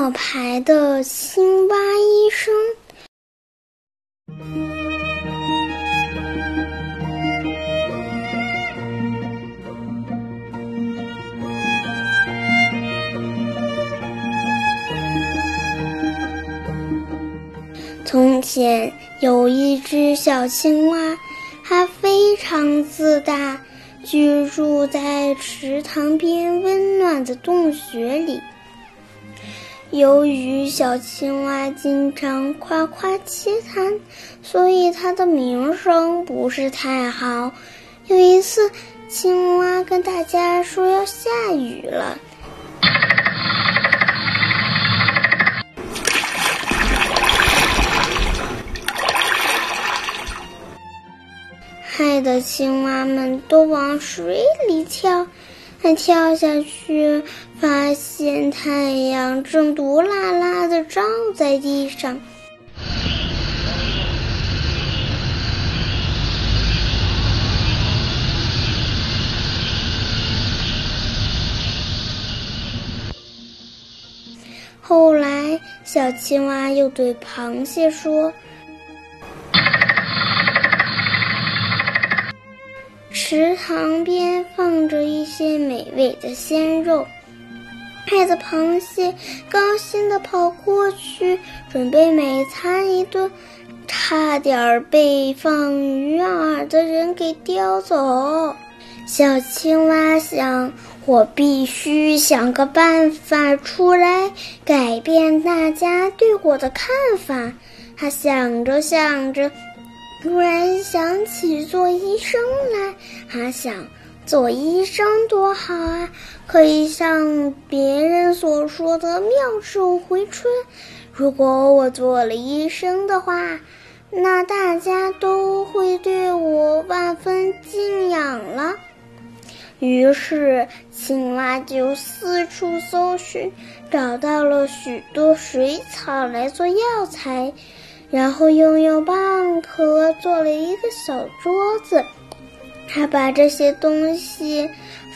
[0.00, 2.54] 冒牌的青蛙医生。
[18.06, 18.90] 从前
[19.20, 21.18] 有一只小青蛙，
[21.62, 23.60] 它非常自大，
[24.02, 28.40] 居住在池塘边温暖的洞穴里。
[29.90, 33.98] 由于小青蛙经常夸夸其谈，
[34.40, 37.50] 所以它的名声不是太好。
[38.06, 38.70] 有一次，
[39.08, 42.16] 青蛙跟大家说要下雨了。
[51.82, 55.26] 害得青蛙们都往水里跳，
[55.82, 57.22] 他跳下去，
[57.58, 61.00] 发现太阳正毒辣辣的照
[61.34, 62.20] 在地上。
[74.82, 78.30] 后来，小青蛙又对螃蟹说。
[83.30, 87.06] 池塘边放着一些美味的鲜肉，
[88.04, 89.14] 害得螃蟹
[89.48, 91.38] 高兴地跑过去
[91.70, 93.30] 准备美餐一顿，
[93.86, 98.56] 差点被放鱼饵的人给叼走。
[99.06, 100.72] 小青蛙想：
[101.06, 104.32] 我必须想个办法出来
[104.64, 107.52] 改变大家对我的看法。
[107.96, 109.52] 他想着想着。
[110.22, 112.40] 突然想起做医生
[112.72, 112.94] 来，
[113.30, 113.86] 他想
[114.26, 116.10] 做医生多好啊，
[116.46, 119.30] 可以像别人所说的妙
[119.62, 120.52] 手回春。
[121.12, 123.60] 如果我做了医生的话，
[124.10, 128.74] 那大家都会对我万分敬仰了。
[129.78, 133.50] 于是，青蛙就四处搜寻，
[133.90, 137.54] 找到了许多水草来做药材。
[138.10, 142.04] 然后用用蚌壳做了一个小桌子，
[142.88, 144.68] 他把这些东西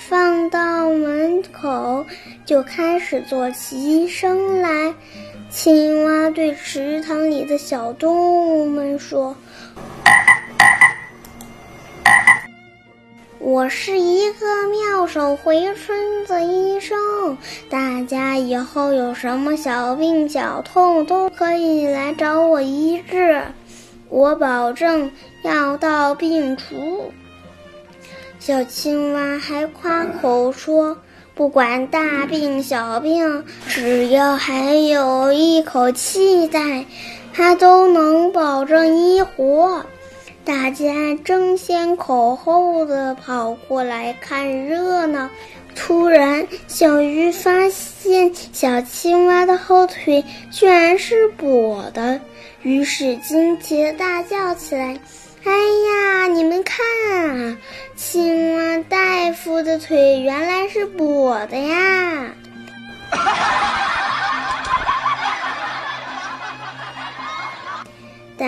[0.08, 2.06] 放到门口，
[2.44, 4.94] 就开始做起医生来。
[5.50, 9.36] 青蛙对池塘里的小动物们说。
[13.38, 17.36] 我是一个妙手回春的医生，
[17.68, 22.43] 大家以后有什么小病小痛都可以来找，
[24.14, 25.10] 我保证
[25.42, 27.10] 药到病除。
[28.38, 30.96] 小青蛙还夸口说，
[31.34, 36.86] 不管大病小病，只要还有一口气在，
[37.32, 39.84] 它都能保证医活。
[40.44, 45.28] 大家争先恐后的跑过来看热闹。
[45.74, 52.20] 突然，小鱼发现小青蛙的后腿居然是跛的，
[52.62, 54.96] 于是惊奇地大叫起来
[55.44, 57.56] ：“哎呀，你们看啊，
[57.96, 62.26] 青蛙大夫的腿原来是跛的呀！”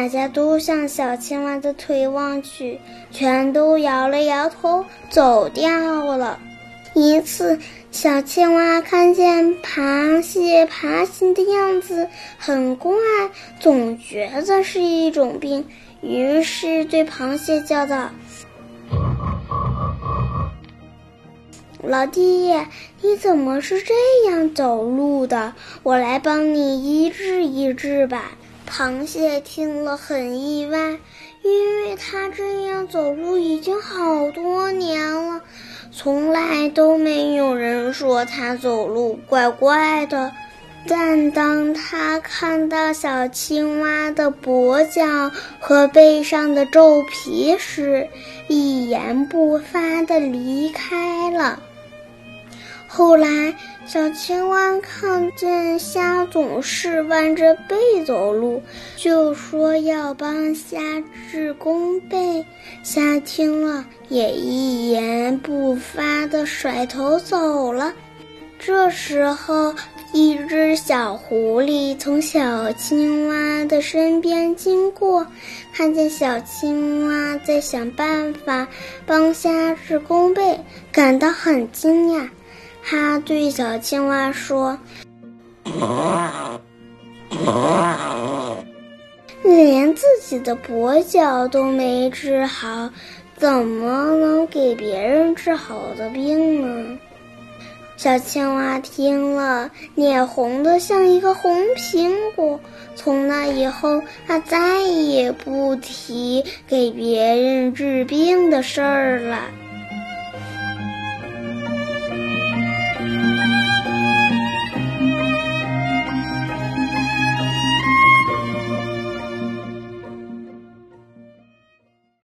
[0.07, 2.79] 大家都向小青蛙的腿望去，
[3.11, 6.39] 全都摇了摇头，走掉了。
[6.95, 7.59] 一次，
[7.91, 12.09] 小青蛙看见螃蟹爬行的样子
[12.39, 12.95] 很怪，
[13.59, 15.67] 总觉得是一种病，
[16.03, 18.11] 于是对螃蟹叫道
[21.83, 22.55] ：“老弟，
[23.03, 23.93] 你怎么是这
[24.31, 25.53] 样走路的？
[25.83, 28.31] 我来帮你医治医治吧。”
[28.69, 30.99] 螃蟹听了很意外，
[31.43, 35.41] 因为它这样走路已经好多年了，
[35.93, 40.33] 从来都没有人说它走路怪怪的。
[40.89, 48.09] 但当他看到小青蛙的跛脚和背上的皱皮时，
[48.47, 51.61] 一言不发地离开了。
[52.87, 53.55] 后来。
[53.87, 58.61] 小青蛙看见虾总是弯着背走路，
[58.97, 60.81] 就说要帮虾
[61.31, 62.45] 治弓背。
[62.83, 67.95] 虾听了也一言不发地甩头走了。
[68.59, 69.73] 这时候，
[70.13, 75.25] 一只小狐狸从小青蛙的身边经过，
[75.73, 78.67] 看见小青蛙在想办法
[79.07, 80.59] 帮虾治弓背，
[80.91, 82.29] 感到很惊讶。
[82.89, 84.79] 他对小青蛙说
[89.43, 92.89] ：“连自己的跛脚都没治好，
[93.37, 96.97] 怎么能给别人治好的病呢？
[97.97, 102.61] 小青蛙听了，脸红的像一个红苹果。
[102.95, 109.41] 从那以后，它再也不提给别人治病的事儿了。